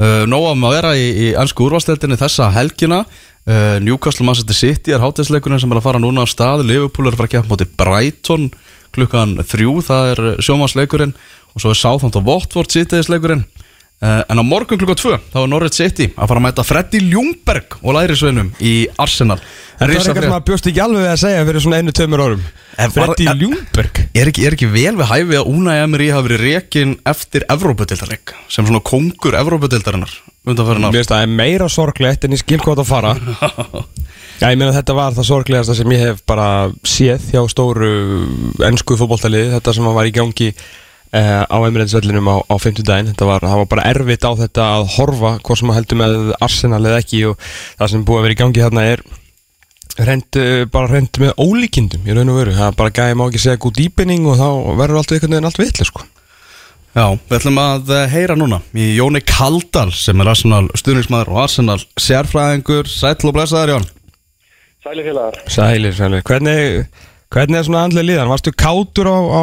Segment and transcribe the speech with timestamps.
[0.00, 3.04] uh, Nóam að vera í, í ennsku úrvalstildinni þessa helgina.
[3.44, 6.64] Uh, Newcastle Manchester City er hátíðsleikurinn sem er að fara núna á stað.
[6.68, 8.48] Liverpool er að fara að gefa móti Brighton
[8.94, 11.16] klukkan þrjú, það er sjómasleikurinn
[11.54, 13.63] og svo er Southampton Watford sittiðisleikurinn uh,
[14.02, 17.76] en á morgun klukkan tvö þá er Norwich City að fara að mæta Freddy Ljungberg
[17.80, 19.38] og lærisveinum í Arsenal.
[19.78, 22.44] Það er eitthvað sem að bjóst ekki alveg að segja fyrir svona einu, tömur var-
[22.94, 24.02] Freddy Ljungberg.
[24.14, 28.34] Er ekki, er ekki vel við hæfi að Unai Emery hafi verið rekin eftir Evrópudeildarleik
[28.48, 29.34] sem svona kongur
[30.04, 30.20] ár?
[30.44, 33.14] Mér finnst það meira sorglegt en ég skil hvað það fara.
[34.42, 36.46] Já, ég meina þetta var það sorglegasta sem ég hef bara
[36.82, 37.90] séð hjá stóru
[38.66, 40.50] ennsku fótboltaliði, þetta sem var í gangi
[41.14, 44.70] uh, á Emirates-vellinum á, á 50 daginn, þetta var, það var bara erfitt á þetta
[44.78, 48.26] að horfa hvort sem að heldur með Arsenal eða ekki og það sem búið að
[48.26, 49.04] vera í gangi þarna er
[50.08, 53.28] reynd, uh, bara reynd með ólíkindum í raun og veru, það er bara gæði má
[53.28, 54.48] ekki segja gúd dýpinning og þá
[54.82, 56.08] verður alltaf einhvern veginn allt vitlega sko.
[56.94, 61.40] Já, við ætlum að eh, heyra núna í Jóni Kaldal sem er Arsenal stuðningsmaður og
[61.42, 62.86] Arsenal sérfræðingur.
[62.86, 63.88] Sæll og blessaður Jón.
[64.84, 65.40] Sæli félagar.
[65.50, 66.86] Sælir, sælir, hvernig,
[67.34, 68.30] hvernig er svona andlega líðan?
[68.30, 69.42] Varstu kátur á, á,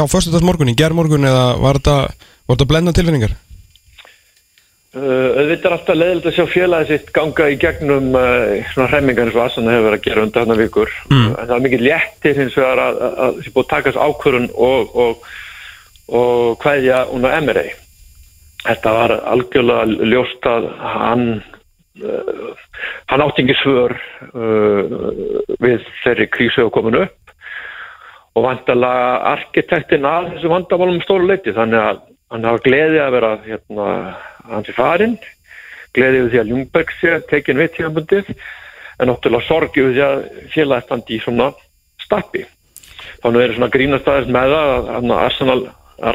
[0.00, 1.98] á föstudagsmorgun, í gerðmorgun eða var þetta,
[2.48, 3.36] þetta blenda tilfinningar?
[4.96, 9.28] Uh, auðvitað er alltaf leðilegt að sjá félagi sitt ganga í gegnum uh, svona hremmingar
[9.28, 10.94] eins og Asana hefur verið að gera undan þarna vikur.
[11.10, 11.26] Mm.
[11.26, 14.96] En það er mikið léttir hins vegar að það sé búið að takast ákvörun og,
[15.04, 15.28] og,
[16.22, 17.66] og hvaðja unna Emery.
[18.64, 21.57] Þetta var algjörlega ljóst að hann, uh,
[21.98, 23.94] hann átti ekki svör
[24.32, 24.98] uh,
[25.62, 27.32] við þeirri krísu og komin upp.
[28.36, 33.32] Og vantalega arkitektin að þessu vandamálum stóru leiti þannig að hann hafa gleði að vera
[33.46, 33.88] hérna,
[34.50, 35.18] hans í farinn
[35.96, 38.30] gleði við því að Ljungberg sé tekin við tíðanbundið
[38.98, 40.22] en náttúrulega sorgi við því að
[40.54, 41.48] félagstandi í svona
[42.02, 42.44] stappi.
[43.22, 45.60] Þannig er svona grínastæðis með það að Arsenal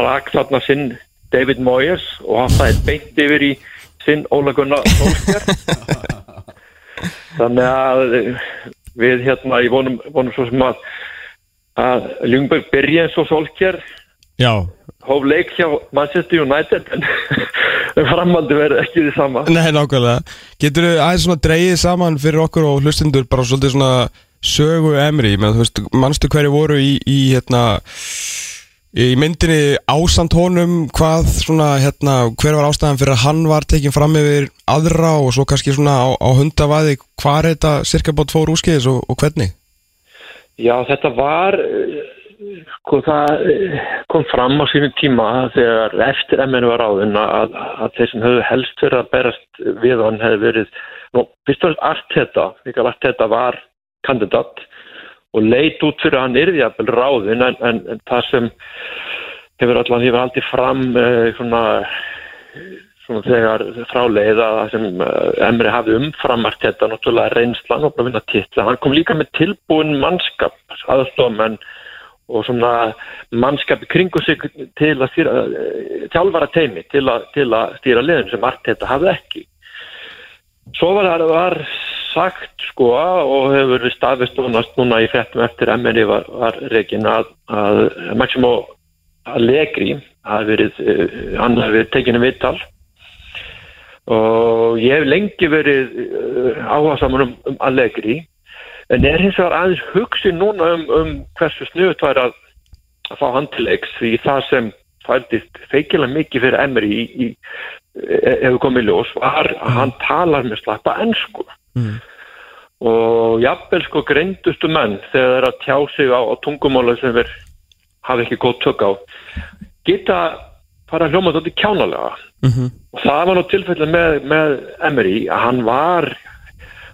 [0.03, 0.85] rak þarna sinn
[1.33, 3.53] David Moyes og hann það er beint yfir í
[4.05, 5.43] sinn Óla Gunnar Solskjær
[7.39, 8.03] þannig að
[8.99, 10.79] við hérna ég vonum, vonum svo sem að
[11.81, 13.79] að Ljungberg byrja eins og Solskjær
[14.41, 14.51] Já.
[15.07, 15.65] hóf leik hjá
[15.95, 17.05] Manchester United en,
[18.11, 20.21] framaldi verður ekki því sama Nei, nákvæmlega.
[20.61, 23.93] Getur þið aðeins svona dreigið saman fyrir okkur og hlustundur bara svolítið svona
[24.43, 27.79] sögu Emri, menn þú veist, manstu hverju voru í, í hérna,
[28.93, 33.95] í myndinni ásand honum, hvað svona, hérna, hver var ástæðan fyrir að hann var tekin
[33.95, 38.33] fram yfir aðra og svo kannski svona á, á hundavaði, hvað er þetta cirka bát
[38.33, 39.55] fór úrskeiðis og, og hvernig?
[40.61, 41.57] Já, þetta var
[42.77, 43.77] sko, það eh,
[44.13, 48.43] kom fram á sínum tíma þegar eftir MN var áðin að, að þeir sem höfðu
[48.49, 50.77] helst verið að berast við hann hefði verið
[51.17, 53.57] nú, fyrst og fremst Arteta, líka Arteta var
[54.05, 54.61] kandidat
[55.33, 58.49] og leit út fyrir að hann yrði jafnvel ráðin en, en, en það sem
[59.61, 61.61] hefur allan hefur aldrei fram uh, svona,
[63.05, 68.09] svona þegar fráleið að það sem uh, Emri hafði umfram Arteta náttúrulega reynslan og bara
[68.09, 70.57] vinna titla hann kom líka með tilbúin mannskap
[70.93, 71.57] aðstofmenn
[72.33, 72.93] og svona
[73.35, 74.41] mannskap í kringu sig
[74.79, 79.11] til að stýra, eh, þjálfara teimi til að, til að stýra liðin sem Arteta hafði
[79.11, 79.43] ekki.
[80.79, 81.57] Svo var það var
[82.13, 87.31] sagt sko og hefur verið staðvist núna í frettum eftir MNI var, var reikin að,
[87.49, 87.81] að
[88.19, 88.53] Maximo
[89.29, 89.97] Allegri
[90.27, 92.55] hafi verið, uh, hann hafi verið tekinu vittal
[94.11, 98.21] og ég hef lengi verið uh, áhuga saman um, um Allegri
[98.91, 102.33] en er hins vegar aðeins hugsi núna um, um hversu snuðut var að,
[103.09, 104.71] að fá hann til leiks því það sem
[105.07, 107.27] fældist feikilega mikið fyrir Emery í, í,
[108.03, 111.95] e- hefur komið ljós var að hann talar með slappa ennsku Mm.
[112.85, 117.15] og jafnvel sko greindustu menn þegar þeir eru að tjá sig á, á tungumála sem
[117.15, 117.31] þeir
[118.05, 118.91] hafa ekki góð tök á
[119.87, 120.17] geta
[120.89, 122.13] fara að hljóma þetta kjánalega.
[122.45, 124.51] Mm og það var nú tilfellið með, með
[124.85, 126.05] Emery að hann var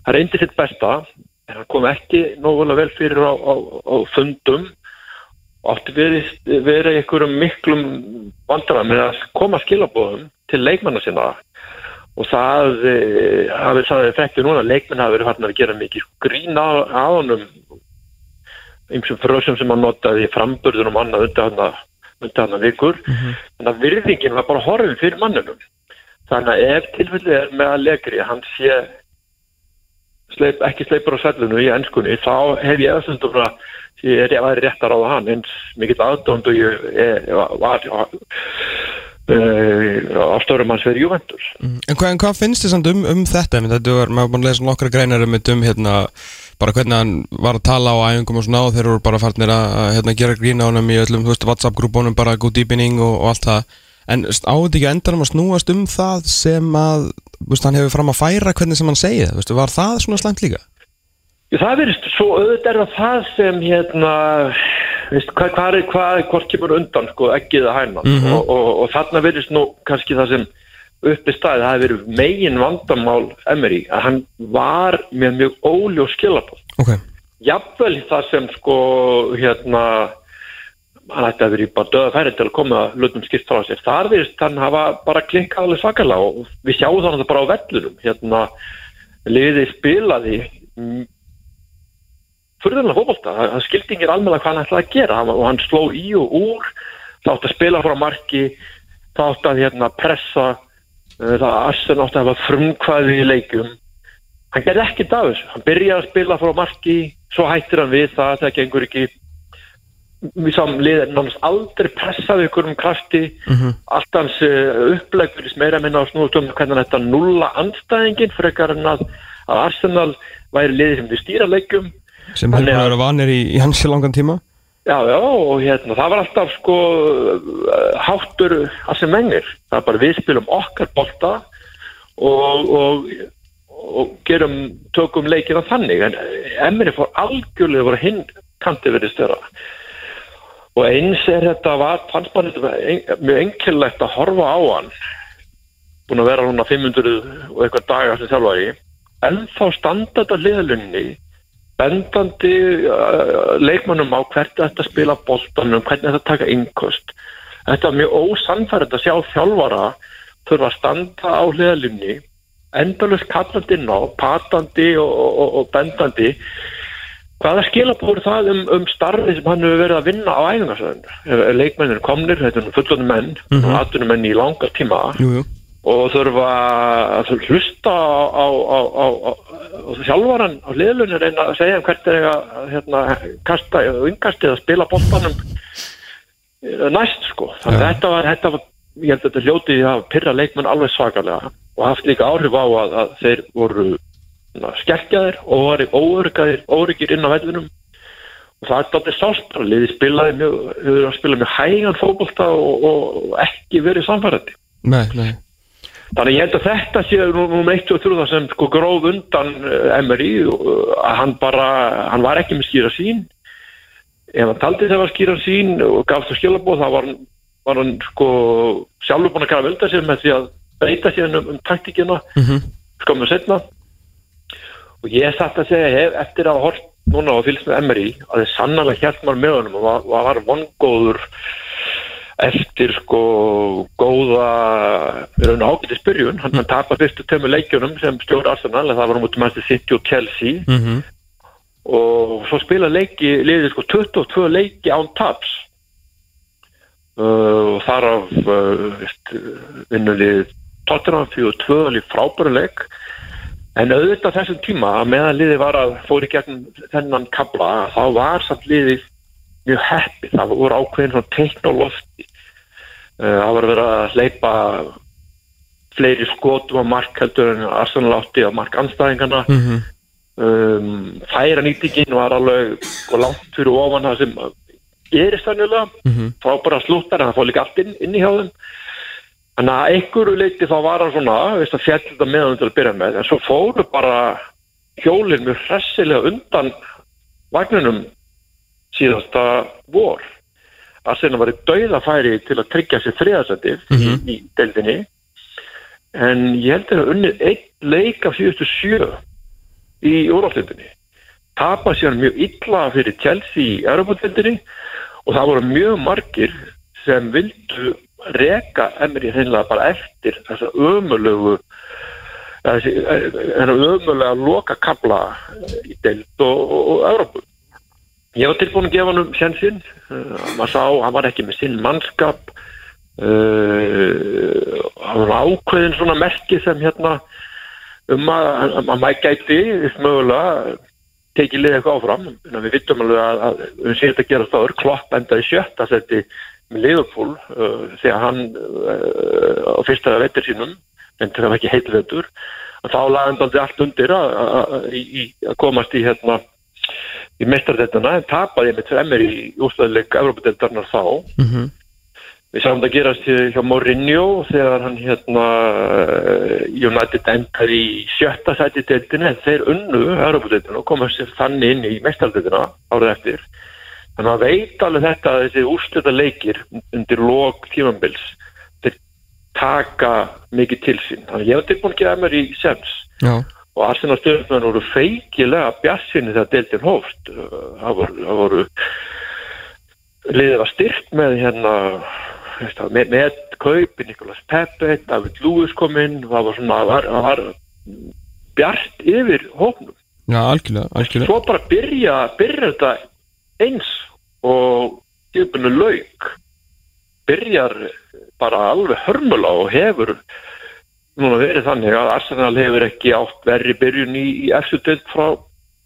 [0.06, 1.04] hann reyndi sitt besta
[1.50, 3.54] en hann kom ekki nógulega vel fyrir á, á,
[3.84, 4.70] á fundum.
[5.68, 7.82] Átti verið, einhverjum miklum
[8.48, 11.34] vandra með að koma skilabóðum til leikmanna sinna
[12.20, 12.96] og það e,
[13.54, 17.06] hafi það effekti núna að leikmenn hafi verið farin að gera mikið grín á, á
[17.16, 17.46] honum.
[18.90, 21.84] Einsum frösum sem hann notaði í framburðunum annað undir hann
[22.20, 22.98] undir hann vikur.
[23.06, 25.60] Þannig að virðingin var bara horfið fyrir mannunum
[26.30, 28.78] þannig að ef tilfellið er með að legri hann sé
[30.36, 33.50] sleip, ekki sleipur á svellinu í ennskunni þá hef ég eftir að bara
[34.06, 37.26] ég er rétt að ráða hann eins mikill aðdónd og ég er,
[37.60, 37.88] var
[39.34, 43.64] uh, ástórum hans fyrir Juventus En hvað, en hvað finnst þið samt um, um þetta?
[43.76, 45.98] Þetta var, maður búin að lesa nokkra greinar um, um hérna,
[46.62, 49.54] bara hvernig hann var að tala á æfingum og svona og þeir eru bara farnir
[49.54, 53.22] að hérna, gera grína á honum í öllum, þú veist, WhatsApp-grúbónum bara good evening og,
[53.22, 53.78] og allt það
[54.10, 57.10] En áður ekki endanum að snúast um það sem að,
[57.46, 60.42] veist, hann hefur fram að færa hvernig sem hann segið, veist, var það svona slæmt
[60.42, 60.62] líka?
[61.54, 64.14] Það verðist svo auðvitað er það sem hérna,
[65.12, 68.34] veist, hvað, hvað er, hvað, hvort kemur undan, sko, ekkið að hæna Mhm.
[68.34, 70.48] og, og, og þarna verðist nú kannski það sem
[71.02, 76.60] uppi staðið, það hefur verið megin vandamál Emery, að hann var með mjög óljós skilabóð.
[76.80, 76.90] Ok,
[77.40, 78.76] Jafnvel það sem, sko,
[79.40, 79.84] hérna,
[81.10, 83.80] hann ætti að vera í bara döða færi til að koma hlutum skipt frá sér.
[83.82, 87.96] Þar verðist hann hafa bara klikkað alveg svakalega og við sjáum þannig bara á vellunum,
[88.04, 88.42] hérna,
[89.26, 90.38] liðið spilaði
[92.64, 95.20] mm, fótbolta, það það skildi engir almenna hvað hann ætlaði að gera.
[95.20, 96.72] Hann- og hann sló í og úr
[97.24, 98.44] það átti að spila frá marki
[99.18, 103.78] það átti að hérna, pressa uh, það Arsen átti að hafa frumkvæði í leikum
[104.54, 105.48] hann gerði ekkert af þessu.
[105.54, 106.98] Hann byrjaði að spila frá marki
[107.34, 109.06] svo hættir hann við það, það gengur ekki.
[110.20, 113.22] Við sáum liðin náttúrulega aldrei pressaði ykkur um krafti.
[113.88, 119.06] Allt hans uh, uppleggur meira minna á snúðum hvernig þetta nulla anstæðingin frekar en að,
[119.48, 120.12] að Arsenal
[120.52, 121.92] væri liðið sem þið stýra leikum
[122.36, 124.40] sem að- hefur verið vanir í, í hans í langan tíma
[124.90, 126.76] Já, já, og hérna, það var alltaf sko
[127.36, 128.54] uh, háttur
[128.90, 129.46] að sem mengir.
[129.70, 131.32] Það er bara við spilum okkar bolta
[132.18, 133.12] og, og,
[133.70, 134.56] og gerum,
[134.98, 136.02] tökum leikina þannig.
[136.08, 136.18] En
[136.72, 138.24] Emri fór algjörlega voru hinn
[138.64, 139.38] kanti verið störa.
[140.80, 144.92] Og eins er þetta, var, fannst maður þetta mjög enkillegt að horfa á hann.
[146.10, 147.16] Búin að vera núna 500
[147.52, 148.70] og eitthvað dagar sem þjálfari.
[149.28, 151.08] En þá standa þetta liðalunni
[151.80, 152.56] bendandi
[152.92, 157.14] uh, leikmannum á hvert þetta spila boltanum, hvernig þetta taka innkost.
[157.68, 159.86] Þetta er mjög ósannfærið að sjá þjálfara
[160.50, 162.18] þurfa að standa á hliðalunni,
[162.80, 166.34] endalust kallandi inn á, patandi og, og, og bendandi.
[167.40, 171.06] Hvaða skilabóður það um, um starfi sem hann hefur verið að vinna á æfingarsöðun?
[171.56, 173.78] Leikmennir komnir, þetta er fullonum menn, mm -hmm.
[173.80, 175.46] aðtunum menn í langa tíma jú
[175.88, 176.48] og þurfa
[177.20, 180.12] að hlusta á, á, á, á, á,
[180.60, 183.04] á liðlunni reyna að segja um hvert er að hérna,
[183.48, 185.38] kasta og yngasti að spila boltanum
[186.66, 187.54] eh, næst sko.
[187.64, 187.94] Þannig að Já.
[187.94, 188.68] þetta var, þetta var
[189.00, 192.66] ég held að þetta hljóti að pyrra leikmenn alveg svakalega og haft líka áhrif á
[192.68, 193.90] að, að þeir voru
[194.84, 197.70] skerkjaðir og voru óörgaðir, óryggir inn á vellinum.
[198.60, 202.00] Og það er dálítið sást að liði spilaði mjög, hefur verið að spila mjög hægan
[202.02, 205.30] fótbolta og, og ekki verið samfærandi Nei, nei
[206.18, 207.44] Þannig ég held að þetta sé nú,
[207.94, 209.52] og þrjúða sem sko gróð undan
[210.00, 211.68] Emery og uh, að hann bara,
[212.10, 213.20] hann var ekki með skýra sín.
[214.34, 217.28] Ef hann taldi þegar var skýra sín og gaf það skilabóð þá var, hann-
[217.70, 218.30] var hann sko
[219.06, 220.50] sjálfur búin að gera velda sér með því að
[220.82, 222.60] breyta sér um, um taktíkina Mhm.
[223.06, 223.60] skömmu setna.
[225.04, 228.42] Og ég satt að segja hef, eftir að hort núna og fylgst með Emery að
[228.44, 231.22] þið sannarlega hjælt maður með honum og var, var vongóður
[232.40, 233.22] eftir sko
[234.00, 234.50] góða
[235.44, 236.40] raun ágætis byrjun.
[236.40, 239.68] Hann, hann tapar fyrstu tömu leikjunum sem stjóri Arsenal, en það var út um Manchester
[239.68, 240.62] City og Chelsea.
[240.68, 241.02] Mhm.
[241.90, 245.50] og svo spila leiki liðið sko 22 leiki án taps.
[247.18, 249.08] Uh, og þar af uh,
[249.90, 250.52] vinnulið
[250.86, 252.84] Tottenham 42 líf frábæru leik.
[253.80, 256.62] En auðvitað þessum tíma að meðan liðið var að fóri gegn
[256.94, 259.08] þennan kabla þá var samt liðið
[259.68, 261.16] mjög heppi, það voru ákveðin
[261.80, 262.26] lofti.
[263.20, 264.54] Uh, það var að vera að hleypa
[266.00, 269.80] fleiri skotum á mark heldur en Arsenal átti á mark anstæðingana Mhm.
[270.40, 274.36] um, færa nýtingin var alveg sko, langt fyrir ofan það sem
[275.12, 276.34] gerist þannig Mhm.
[276.40, 278.52] frábæra slúttar en það fór líka allt inn, inn í hjá þeim.
[279.58, 282.70] Þannig að einhverju leiti þá var hann svona veist, að fjall þetta með hann til
[282.70, 283.16] að byrja með.
[283.18, 284.40] En svo fóru bara
[285.04, 286.72] hjólinn mjög hressilega undan
[287.52, 288.06] vagninum
[289.00, 289.46] síðasta
[289.94, 290.22] vor.
[291.10, 295.00] Arsenal var í dauðafæri til að tryggja sér þriðasettið í, í deildinni.
[296.14, 299.12] En ég held að það unnið einn leik af síðustu sjö
[300.06, 300.90] í úráltindinni
[301.60, 304.60] tapa sér mjög illa fyrir Chelsea í Europatildinni
[305.26, 306.54] og það voru mjög margir
[307.04, 307.96] sem vildu
[308.36, 311.58] reka Emery hreinlega bara eftir þessa ömulegu
[312.64, 312.96] þessi
[313.66, 315.22] ömulega loka kabla
[315.84, 317.44] í deild og, og, og Európu
[318.38, 319.80] ég var tilbúin að gefa hann um sjansinn
[320.12, 322.52] uh, sá, hann var ekki með sinn mannskap.
[323.20, 327.18] Uh, hann var ákveðin svona merki sem hérna
[328.10, 329.58] um að, að, að maður gæti
[330.02, 330.78] mögulega
[331.38, 332.24] tekið liðið eitthvað áfram.
[332.50, 333.60] En við vittum alveg að, að
[334.00, 336.22] séum þetta að gera stáður klopp endaði sjötta seti
[336.70, 340.76] með Liverpool uh, þegar hann á fyrsta vettur sínum
[341.20, 342.28] en það var ekki heitvetur
[342.88, 346.38] þá lagði hann allt undir að, í- að komast í hérna
[347.40, 351.04] í mestardeltana en tapaði með tremmir í ústöðuleik Evropadeltarnar þá
[351.40, 351.70] Mhm.
[352.50, 355.44] Við sáum það gerast hjá Mourinho þegar hann hérna
[356.10, 361.76] eh, United endar í sjötta sæti deildinu en þeir unnu Europadeildinu og komast sér þannig
[361.76, 363.44] inn í mestardeildina árið eftir.
[364.18, 366.64] Þannig að veit alveg þetta að þessi úrstölda leikir
[366.98, 368.26] undir lok tímambils
[368.82, 368.98] þeir
[369.62, 370.14] taka
[370.50, 371.22] mikið til sín.
[371.30, 373.34] Þannig að ég var tilbúin að gefa mér í sems Já,
[373.80, 377.30] og Arsenal stjórnmenn voru feikilega bjarsinni þegar deildin hófst.
[377.32, 378.66] Það voru, það voru
[380.36, 381.76] liðið var styrkt með hérna
[382.92, 386.20] með, með kaupi Nikolas Pepe, David Lewis kom inn.
[386.28, 387.44] Það var svona, var, var
[388.60, 389.96] bjart yfir hóknum
[390.30, 391.30] já, algjörlega, algjörlega.
[391.30, 392.92] Svo bara byrja, byrja þetta
[393.64, 393.88] eins
[394.46, 395.00] og
[395.36, 396.30] tjöpunni lauk.
[397.30, 397.76] Byrjar
[398.42, 400.16] bara alveg hörmulega og hefur
[401.22, 405.28] núna verið þannig að Arsenal hefur ekki átt verri byrjun í, í eftir deild frá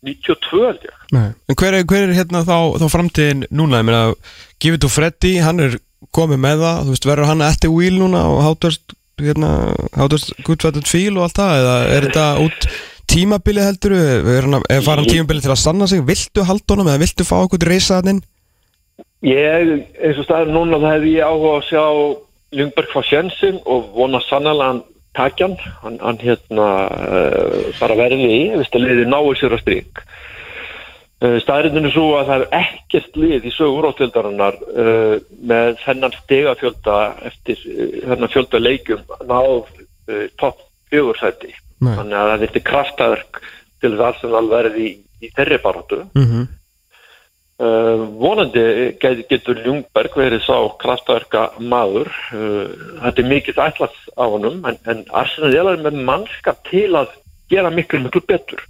[0.03, 0.95] 92 held ég.
[1.15, 1.29] Nei.
[1.47, 4.03] En hver er, hver er hérna þá, þá framtíðin núna, ég meina
[4.63, 5.77] Give it to Freddy, hann er
[6.15, 9.51] komið með það þú veist, verður hann eftir wheel núna og hátast, hérna,
[9.95, 12.67] hátast gudfættet fíl og allt það, eða er þetta út
[13.13, 17.03] tímabilið heldur, er, hann, er faran tímabilið til að sanna sig, viltu halda honum eða
[17.03, 18.23] viltu fá okkur reysaðinn?
[19.23, 19.73] Ég,
[20.03, 21.83] eins og staðar núna það hefði ég áhuga að sjá
[22.53, 24.81] Ljungberg fá sjensin og vona sannlega hann
[25.17, 30.03] takjan, hann, hann hérna uh, bara verði í, viðst að liði náu sér að strík.
[31.23, 35.15] Uh, Staðrindin er svo að það er ekkert lið í sögur átvildarinnar uh,
[35.51, 39.69] með þennan stegafjölda eftir þennan fjölda leikjum náð
[40.39, 41.53] topp fjögursæti.
[41.83, 43.39] Þannig að það er kraftaverk
[43.83, 44.91] til þess að Arsenal verði í,
[45.23, 46.03] í þeirri baráttu.
[46.15, 46.51] Mm -hmm.
[47.61, 48.61] Uh, vonandi
[48.97, 52.71] get, getur Ljungberg verið sá kraftverka maður uh,
[53.03, 57.11] þetta er mikið ætlast á honum en, en Arsenal er með mannskap til að
[57.53, 58.63] gera miklu miklu betur.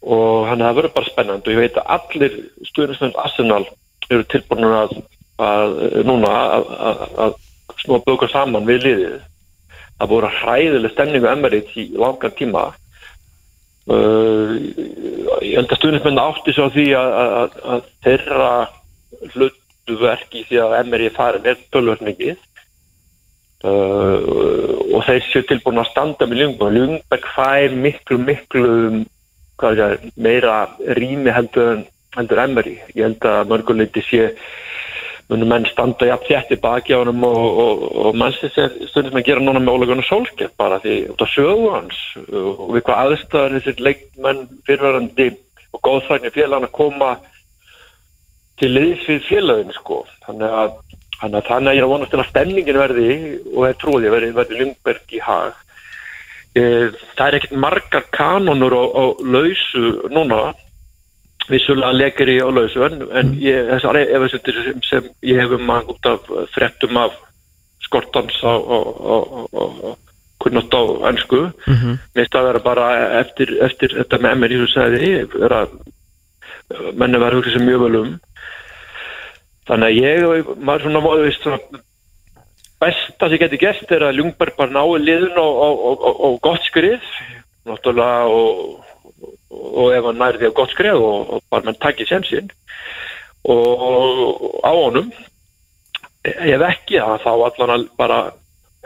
[0.00, 3.66] Og hann það verður bara spennand og ég veit að allir stuðnismenn Arsenal
[4.08, 4.96] eru tilbúin að,
[5.36, 5.76] að
[6.08, 7.38] núna að, að, að
[7.82, 9.16] snúa bökur saman við liðið.
[9.98, 12.70] Það voru hræðileg stemningu Emirates í langan tíma
[13.88, 14.58] Uh,
[15.40, 17.54] ég held að stuðnismenn átti svo því að,
[18.04, 18.50] þeirra
[19.32, 22.36] hlutverk í því að MRI fari með tölvöld mikið.
[23.64, 24.20] Uh,
[24.94, 28.66] og þeir séu tilbúin að standa með Ljungberg Ljungberg fær miklu miklu
[29.58, 30.58] er það, meira
[30.94, 34.28] rými heldur, en- heldur MRI ég held að mörguleiti sé
[35.28, 38.56] munum menn standa jafn þétti baki á honum og, og, og mannsins
[38.88, 42.86] stundum að gera núna með ólegunum sólskett bara því út af sögu hans og við
[42.86, 45.28] hvað aðstæðar þessir leikmenn fyrirverandi
[45.76, 47.10] og góðfækni félagann að koma
[48.58, 50.02] til liðs við félagin sko.
[50.26, 50.72] Þannig að
[51.18, 53.08] þannig að þannig að ég er að vonast til að stemningin verði
[53.52, 55.64] og er trúið verði, verði Lundberg í hag.
[56.58, 56.86] Eh,
[57.18, 60.40] það er ekkert margar kanonur á, á lausu núna
[61.48, 65.72] vissulega lekir ég á lausu en, en ég, þessar efasendir sem, sem ég hef um
[65.74, 67.16] að út af frettum af
[67.84, 69.16] skortans á, á, á,
[71.08, 71.98] ennsku mm -hmm.
[72.14, 72.88] minnst að vera bara
[73.20, 75.66] eftir, eftir þetta með mér í húsæði vera
[76.94, 78.14] menni vera hugsað sem mjög vel um.
[79.68, 81.58] Þannig að ég maður svona, svona
[82.80, 86.40] besta sem geti gert er að Ljungberg bara nái liðun og, og, og, og, og
[86.44, 87.00] gott skrið
[87.68, 88.84] náttúrulega og
[89.50, 92.50] og ef hann nærði á gott skref og, og bara mann takki semsinn
[93.48, 95.08] og á honum
[96.24, 98.20] ef ekki það þá allan að bara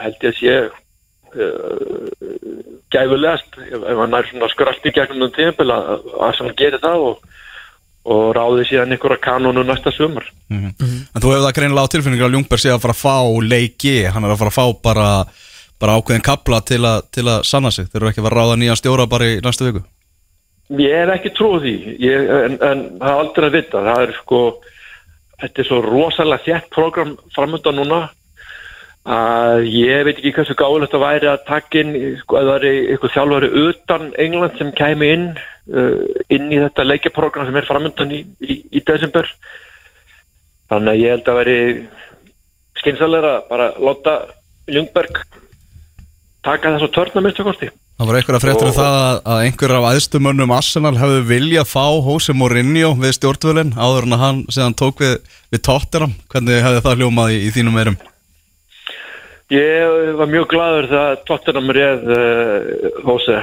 [0.03, 2.13] held ég að sé uh,
[2.93, 6.83] gæfulegast ef, ef hann nær svona skrallt í gegnum um tímpil að, að hann gerir
[6.83, 7.25] það og,
[8.13, 10.29] og ráði síðan einhverja kanonu næsta sumar.
[10.51, 13.17] En þú hefur það greinilega á tilfinningur að Ljungberg sé að fara að fá
[13.55, 15.09] leiki Hann er að fara að fá bara,
[15.81, 17.89] bara ákveðin kapla til, a, til að sanna sig.
[17.89, 19.85] Þeir eru ekki að fara að ráða nýjan stjóra bara í næstu viku
[20.81, 24.13] Ég hef ekki trúið því, ég, en, en það er aldrei að vita, það er
[24.17, 24.41] sko,
[25.43, 27.99] þetta er svo rosalega þjætt program framönda núna
[29.03, 32.67] að ég veit ekki hversu gáðilegt að væri að taka inn, sko, að það er
[32.71, 35.27] eitthvað þjálfari utan England sem kæmi inn,
[35.75, 39.29] uh, inn í þetta leikjaprogram sem er framöndan í, í, í desember.
[40.71, 41.59] Þannig að ég held að veri
[42.81, 44.17] skynsalega bara láta
[44.71, 45.25] Ljungberg
[46.47, 47.69] taka þess að törna minnstu kosti.
[47.99, 51.85] Það var einhverja fréttur um það að, að einhverja af æðstumönnum Arsenal hefðu vilja fá
[52.03, 55.19] Jose Mourinho við stjórnvölinn áður en að hann síðan tók við,
[55.53, 58.01] við Tottenham hvernig hefði það hljómað í, í þínum eirum
[59.53, 63.43] Ég var mjög gladur þegar Tottenham réð uh, Hóse.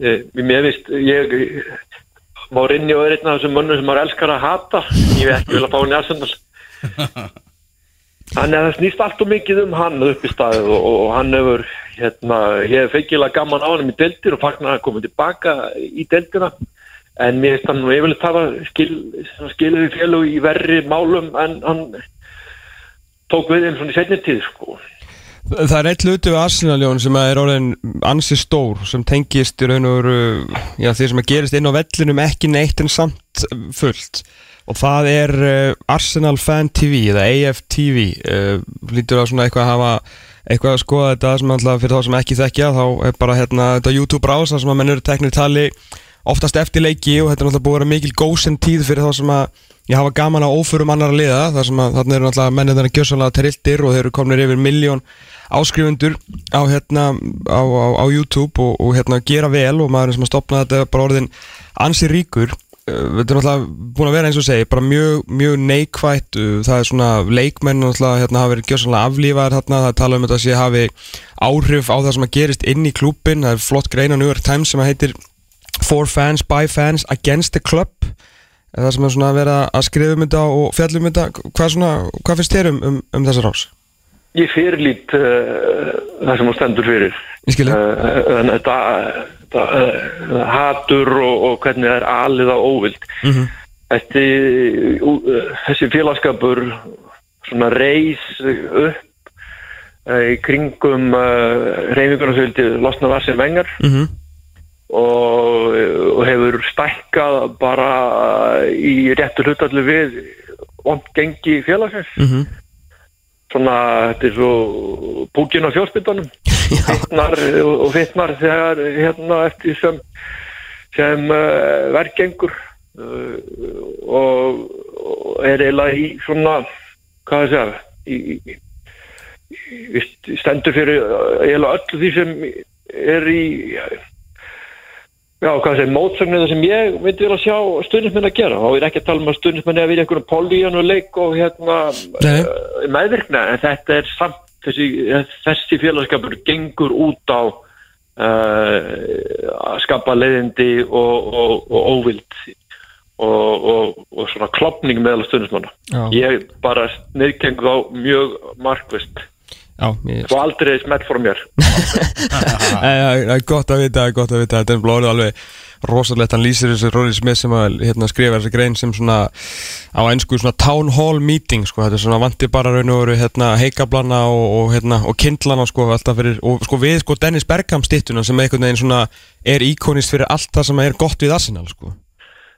[0.00, 1.34] Uh, mér vist, ég
[2.54, 4.82] Mourinho er einn af þessum mönnum sem maður elskar að hata.
[5.20, 6.30] Ég hef ekki vilja fá hann í Arsenal.
[8.34, 11.36] Þannig að það snýst allt og mikið um hann upp í staðið og, og hann
[11.36, 11.64] hefur,
[11.96, 16.06] hérna, ég hef feikilega gaman á hann í deltir og fagnar að koma tilbaka í
[16.10, 16.52] deltina.
[17.16, 18.90] En mér finnst hann nú yfirleitt hafa skil,
[19.54, 21.82] skilið við félug í verri málum en hann
[23.32, 24.76] tók við þeim svona í setni tíð sko.
[25.46, 27.68] Það er eitt hluti við Arsenaljón sem er orðin
[28.06, 30.16] ansi stór sem tengist í raun og veru
[30.82, 33.44] já, því sem að gerist inn á vellinum ekki neitt en samt
[33.76, 34.24] fullt.
[34.66, 38.56] Og það er uh, Arsenal Fan TV eða AFTV uh,
[38.90, 39.92] lítur að svona eitthvað að hafa
[40.46, 43.68] eitthvað að skoða þetta sem alltaf fyrir þá sem ekki þekkja þá er bara hérna
[43.78, 45.68] þetta YouTube brás þar sem að menn eru teknir tali
[46.26, 49.20] oftast eftir leiki og þetta er náttúrulega búið að vera mikil góðsend tíð fyrir þá
[49.20, 52.26] sem að ég hafa gaman á óförum annar að liða þar sem að þarna eru
[52.26, 55.02] náttúrulega mennir þannig gjössalega triltir og þeir eru kominir yfir miljón
[55.50, 56.16] áskrifundur
[56.50, 57.14] á, hérna,
[57.46, 60.80] á, á, á YouTube og, og hérna gera vel og maður sem að stopna þetta
[60.82, 61.28] er bara orðin
[61.78, 62.54] ansi ríkur.
[62.86, 66.38] Uh, þetta er náttúrulega búin að vera eins og segi bara mjög, mjög neikvætt.
[66.38, 70.26] Uh, það er svona leikmenn náttúrulega hérna hafa verið gjössanlega aflífaðar hérna það tala um
[70.26, 70.84] þetta að sé hafi
[71.46, 74.30] áhrif á það sem að gerist inn í klúpin það er flott grein á New
[74.30, 75.16] York Times sem að heitir
[75.82, 77.90] For fans, by fans, against the club
[78.76, 81.70] það sem er svona að vera að skrifa um þetta og fjallum um þetta hvað,
[81.74, 81.90] svona,
[82.20, 83.62] hvað finnst þér um, um, um þessa rás?
[84.36, 87.16] Ég fyrirlít uh, það sem hún stendur fyrir
[87.54, 88.76] skilja uh, þetta
[89.56, 93.54] uh, hatur og, og hvernig það er alið á óvild mm -hmm.
[93.86, 94.22] Þetta,
[95.06, 96.60] uh, þessi félagskapur
[97.46, 99.30] svona reys upp
[100.10, 104.08] uh, í kringum uh, reyfingunarfjöldi losna var sem vengar mm -hmm.
[104.88, 105.74] Og,
[106.16, 107.90] og hefur stækkað bara
[108.70, 110.20] í réttu hlutallu við
[110.86, 112.46] vond gengi félagsins Mm -hmm.
[113.52, 113.76] svona,
[114.12, 114.52] þetta er svo
[115.34, 116.30] búkin á fjórspindunum
[116.88, 120.00] fittnar og fittnar þegar hérna eftir sem
[120.96, 122.52] sem uh, verkengur
[122.98, 123.36] uh,
[124.06, 126.64] og, og er eiginlega í svona
[127.26, 127.74] hvað það segja
[128.06, 128.56] í, í,
[129.98, 132.30] í, stendur fyrir uh, eiginlega öllu því sem
[133.16, 133.42] er í
[135.44, 138.56] Já, hvað segir, mótsögnu það sem ég myndi vilja sjá stundismenn að gera.
[138.56, 140.86] Og ég er ekki að tala um að stundismenn er að vera einhvern políjan og
[140.88, 142.48] leik og hérna uh,
[142.94, 144.88] meðvirkna en þetta er samt þessi,
[145.44, 148.80] þessi félagskapur gengur út á uh,
[149.74, 152.40] að skapa leiðindi og, og, og óvild
[153.16, 159.22] og, og, og svona klopning meðal stundismanna ég bara neðkengu á mjög markvist
[159.76, 161.40] Já, ég og aldrei smelt frá mér
[162.72, 165.42] Það er gott að vita, gott að vita Þetta er blóðið alveg
[165.90, 170.02] rosalegt Hann lýsir þessu Róli Smith sem að hérna, skrifa þessi grein sem svona á
[170.08, 171.84] einsku svona town hall meeting sko.
[171.84, 175.68] Þetta er svona vanti bara raun og veru hérna, heikablana og, og, hérna, og kindlana
[175.68, 179.04] sko, fyrir, og sko við sko Dennis Bergham stittuna sem einhvern veginn svona
[179.44, 181.92] er íkonist fyrir allt það sem er gott við Arsenal sko.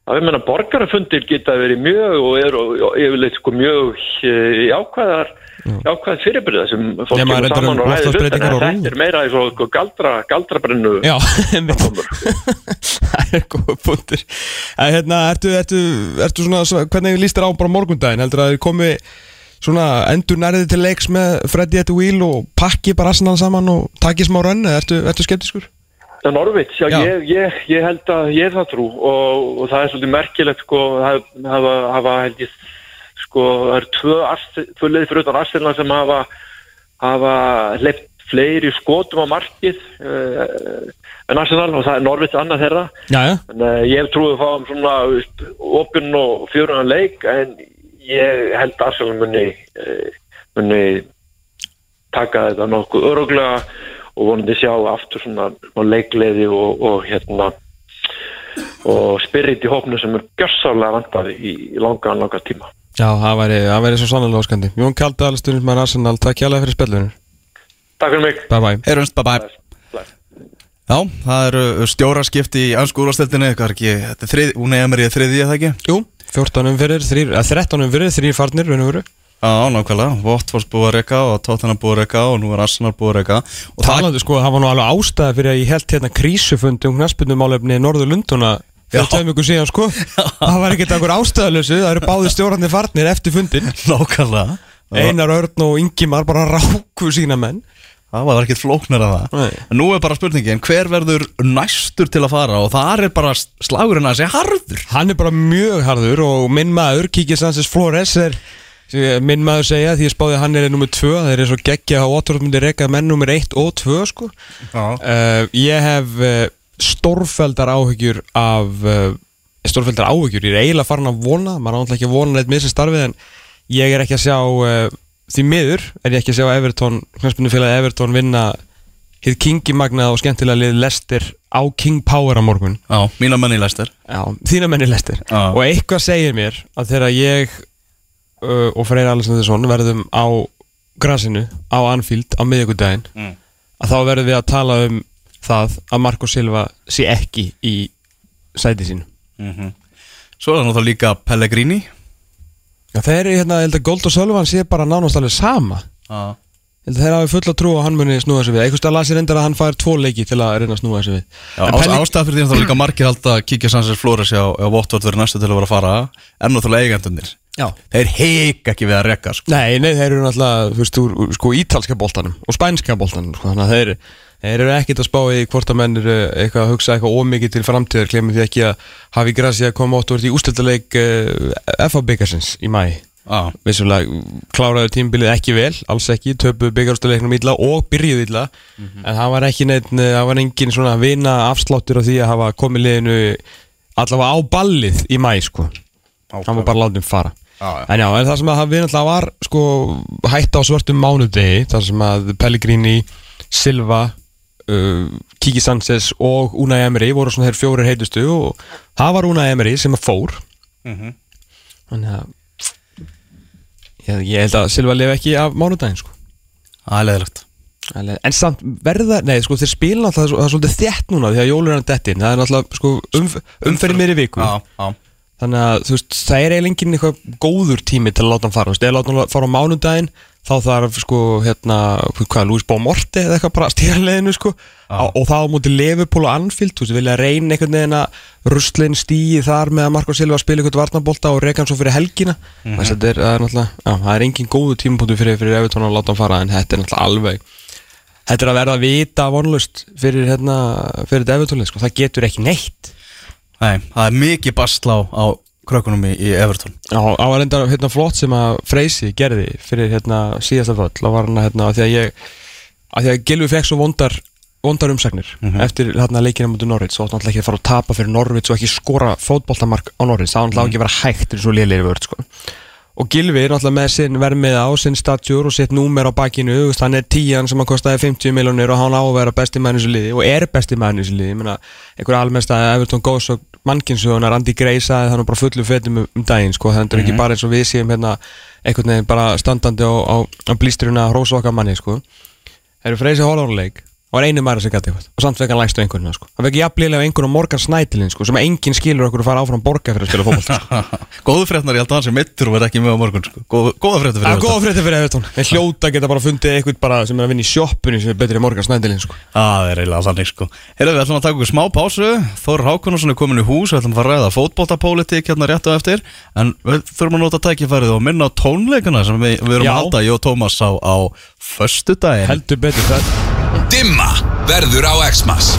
[0.08, 5.34] Já, ég meina, borgarafundir geta verið mjög og eru og yfirleitt sko mjög eh, jákvæðar,
[5.84, 7.92] jákvæð fyrirbyrða sem fólk kemur um saman og hlutina.
[7.92, 10.94] loftslagsbreytingar og Þetta er meira eins og sko, galdra, galdrabrennu.
[11.04, 11.16] Já,
[13.12, 15.84] það er góða punktur en, hérna, ertu, ertu,
[16.24, 18.94] ertu svona, hvernig líst þér á bara morgundaginn heldur að þið komi
[19.60, 23.68] svona endur nærðið til leiks með Freddy at the wheel og pakki bara Arsenal saman
[23.74, 25.68] og taki smá rönn eða ertu, ertu skeptiskur?
[26.18, 26.98] Það er Norvits, já, Já.
[27.04, 30.64] Ég, ég, ég held að ég er það trú og, og það er svolítið merkilegt
[30.64, 32.56] sko, það hafa, hafa held ég
[33.22, 36.20] sko, það eru tvö, leið fyrir utan Arsenal sem hafa
[36.98, 37.34] hafa
[37.78, 40.88] hleypt fleiri skotum á markið uh,
[41.28, 42.84] en Arsenal og það er Norvits annað þeirra.
[43.08, 43.34] Já, já.
[43.52, 44.94] En uh, ég hef trúið að fá um svona
[45.80, 47.54] opinn og fjörunan leik en
[48.08, 49.46] ég held að Arsenal muni
[49.80, 50.18] uh,
[50.58, 50.82] muni
[52.14, 53.62] taka þetta nokkuð öruglega
[54.18, 57.52] og vonandi sjá aftur svona smá leikleiði og, og hérna
[58.88, 62.72] og spirit í hópnu sem er gjörsálega vandaði í, í langan, langan tíma.
[62.98, 64.72] Já, það væri, það væri svo sannlega óskandi.
[64.78, 67.10] Jón Kaldal, stundismæður Arsenal, takk hjálpa fyrir spillunum
[67.98, 68.40] Takk fyrir mig.
[68.50, 70.04] Bye bye Heyrumst, bye bye.
[70.88, 74.86] Já, það eru stjóraskipti í ansku úrvarsteltinni Hvað er ekki, þetta er þrið, hún er
[74.90, 75.72] mér í þriði, eða ekki?
[75.90, 75.98] Jú,
[76.32, 79.04] 14 um fyrir, 3, að 13 um fyrir, 3 farnir, raun og veru
[79.38, 82.90] Já, nákvæmlega, Votvors búið að reyka og Tottenham búið að reyka og nú er Arsenal
[82.98, 83.36] búið að reyka
[83.76, 86.96] og Talandi sko, það var nú alveg ástæða fyrir að ég held hérna krísufundi um
[86.98, 88.50] knaspundumálefni Norður Lunduna
[88.90, 89.86] fyrir tveim ykkur síðan sko.
[90.40, 94.58] Það var ekkert einhver ástæðalösu, það eru báði stjórnarnir farnir eftir fundin nákvæmlega.
[94.98, 97.60] Einar Örn og Ingimar bara ráku sína menn.
[98.08, 99.34] Það var ekkert flóknar að það.
[99.36, 99.64] Nei.
[99.76, 102.62] Nú er bara spurningin, hver verður næstur til að fara?
[102.64, 104.86] Og það er bara slagurinn að segja harður.
[104.94, 108.38] Hann er bara mjög harður og minn maður, Kiki Sanchez Flores er
[109.20, 111.64] minn maður segja því ég spáði að hann er nummið 2 það er eins og
[111.66, 114.28] geggja að Ótturð myndi reyka menn nummið 1 og 2 sko.
[114.72, 116.46] Uh, Ég hef uh,
[116.80, 119.10] stórfældar áhyggjur af uh,
[119.68, 122.62] stórfældar áhyggjur, ég er eiginlega farin að vona maður ánæglega ekki að vona neitt með
[122.62, 123.16] þessi starfið en
[123.76, 124.38] ég er ekki að sjá
[125.28, 128.46] því miður er ég ekki að sjá Everton knæspunnufélagi Everton vinna
[129.26, 132.78] hið Kingi magnað og skemmtilega lið Lester á King Power á morgun.
[132.88, 135.50] Já mína menn í læstir Já, þína menni Lester Já.
[135.52, 137.58] og eitthvað segir mér að þegar ég
[138.42, 140.24] uh, og Freyr Alessandarsson verðum á
[140.98, 143.34] grasinu á Anfield á miðjögudaginn Mm.
[143.82, 144.96] að þá verðum við að tala um
[145.48, 147.74] það að Marco Silva sé ekki í
[148.58, 149.04] sæti sínu.
[150.38, 151.78] Svo er það náttúrulega líka Pellegrini.
[152.94, 155.78] Já, þeir eru hérna, ég held að Gold og Sölvan sé bara nánast alveg sama.
[156.10, 156.34] Að
[156.96, 158.62] þeir hafi fulla trú að hann muni snúa sig við.
[158.66, 161.18] Eitthvað stað lasi reyndar að hann fær tvo leiki til að reyna að snúa sig
[161.18, 161.24] við.
[161.58, 163.98] Já, En Pellegrini- ástæða fyrir því að það er líka margir halda að kíkja Sanchez
[164.00, 165.92] Flores á, á Votvort verið næstu til að vera að fara
[166.40, 167.72] en náttúrulega eigendunir Já.
[167.90, 169.50] Þeir heik ekki við að rekka sko.
[169.50, 173.48] Nei, nei, þeir eru náttúrulega, þú veist, úr, sko, ítalska boltanum og spænska boltanum, sko,
[173.50, 173.90] þannig að þeir,
[174.46, 177.52] þeir eru ekkert að spá í hvort að menn eru eitthvað að hugsa eitthvað ómikið
[177.56, 178.86] til framtíðar, glemir því ekki að
[179.18, 182.84] hafi græsi að koma ótt og verið í ústöldaleik uh, FA byggarsins í mæ.
[183.28, 184.20] Já, Vissulega
[184.56, 188.46] kláraðu tímbilið ekki vel, alls ekki, töpu byggarústuleiknum illa og byrjuð illa,
[188.80, 192.46] en það var ekki neitt, það var engin svona vina afsláttur á því að hafa
[192.56, 193.16] komið liðinu
[194.00, 195.66] allavega á ballið í mæ, sko.
[196.32, 197.34] Hann var bara látið um fara.
[197.58, 197.84] Já, já.
[197.90, 199.62] En já, en það sem að það við náttúrulega var sko
[200.30, 202.96] hætta á svörtum mánudegi þar sem að Pellegrini,
[203.50, 204.00] Silva
[204.70, 205.06] uh,
[205.42, 208.62] Kiki Sanchez og Unai Emery voru svona þeir fjórir heitustu og
[208.98, 210.36] það var Unai Emery sem að fór
[210.86, 211.10] Mhm.
[211.90, 212.26] Þannig að
[214.08, 216.10] ég, ég held að Silva lifi ekki af mánudaginn sko.
[216.88, 217.44] Það leðilegt
[217.96, 221.38] Alveg- En samt verða, nei sko þeir spila náttúrulega það er svolítið þétt núna því
[221.40, 223.36] að jólur er hann dettin það er náttúrulega sko umf,
[223.70, 224.42] umferðin mér í viku.
[224.44, 224.88] Já, já.
[225.38, 228.56] Þannig að þú veist, það er eiginlega enginn eitthvað góður tími til að láta hann
[228.58, 230.10] fara, þú veist, eða láta hann fara á mánudaginn
[230.48, 231.76] þá þarf sko, hérna,
[232.18, 233.68] hvað, Lúis Bómorti eða eitthvað bara
[234.08, 234.54] leiðinu sko.
[234.88, 238.96] Á, og þá móti Leifupól og Anfield, þú veist, vilja reyna einhvern veginn að ruslinn
[238.96, 242.38] stíi þar með að Marko Silva spila eitthvað varnarbolta og reyka hann svo fyrir helgina.
[242.64, 242.88] Mm -hmm.
[242.88, 245.96] þetta er, það er náttúrulega, já, það er enginn góðu tímapunktu fyrir, fyrir Evertón að
[245.96, 247.40] láta hann fara en þetta er náttúrulega alveg
[248.28, 250.56] þetta er að verða að vita vonlust fyrir, hérna,
[251.08, 252.92] fyrir Evertónlið, sko, það getur ekki neitt.
[253.58, 255.24] Nei, það er mikið bastlá á
[255.68, 256.74] krökkunum í, í Everton.
[256.90, 261.14] Já, á að reynda hérna, flott sem að Freysi gerði fyrir hérna, síðasta völl og
[261.14, 262.26] var hann hérna, að því að ég
[262.88, 264.16] að því að Gilvi fekk svo vondar
[264.64, 265.28] vondar umsagnir
[265.62, 268.56] eftir hérna, leikina mútið Norvits og náttúrulega ekki að fara að tapa fyrir Norvits og
[268.56, 271.84] ekki skora fótboltamark á Norvits það var náttúrulega ekki að vera hægt eins og lélir
[271.86, 272.26] vörð sko.
[272.98, 276.80] Og Gilvi er náttúrulega með sinn vermið á sinn statjur og sitt númer á veist,
[276.82, 279.78] hann er tíjan sem að kostaði 50 miljonir og hann á að vera besti maður
[279.78, 281.30] í þessu liði og er besti maður í þessu liði.
[281.30, 281.56] Ég meina,
[281.94, 284.34] einhver almennst að Everton góðs og mannkinsögunar
[284.82, 287.46] sagði það nú bara fullu fetum um, um daginn sko, það er ekki bara eins
[287.46, 288.16] og við séum hérna
[288.66, 290.16] einhvern veginn bara standandi á, á,
[291.06, 292.00] á hrósa okkar manni sko.
[292.82, 295.80] Það eru freysi hólarleik og einu maður sem gæti eitthvað og samt vekk hann lægstu
[295.82, 296.24] einhvern sko.
[296.38, 299.62] hann vekk jafnlega einhvern á Morgan Snædilin sko, sem enginn skilur okkur að fara áfram
[299.64, 300.58] borga fyrir að spila fótbolt sko.
[301.28, 303.38] Góðu fréttnar, held að hann sem mittur og verð ekki með á morgun sko.
[303.52, 306.52] Góð, Góða fréttar fyrir Það er góða frétti fyrir Evertón Þeir hljóta geta bara fundið
[306.56, 309.14] eitthvað bara sem er að vinna í sjoppunni sem er betri en Morgan Snædilin sko.
[309.34, 310.44] Það er eiginlega þannig sko
[310.78, 312.08] Heyrðu, við ætlum að taka okkur smá pásu
[312.44, 314.06] Þór Hákonarsson er komin í hús Við ætlum að
[321.48, 322.28] á föstudaginn.
[322.28, 323.02] Heldur betur það
[323.72, 324.10] Dimma
[324.48, 325.54] verður á Xmas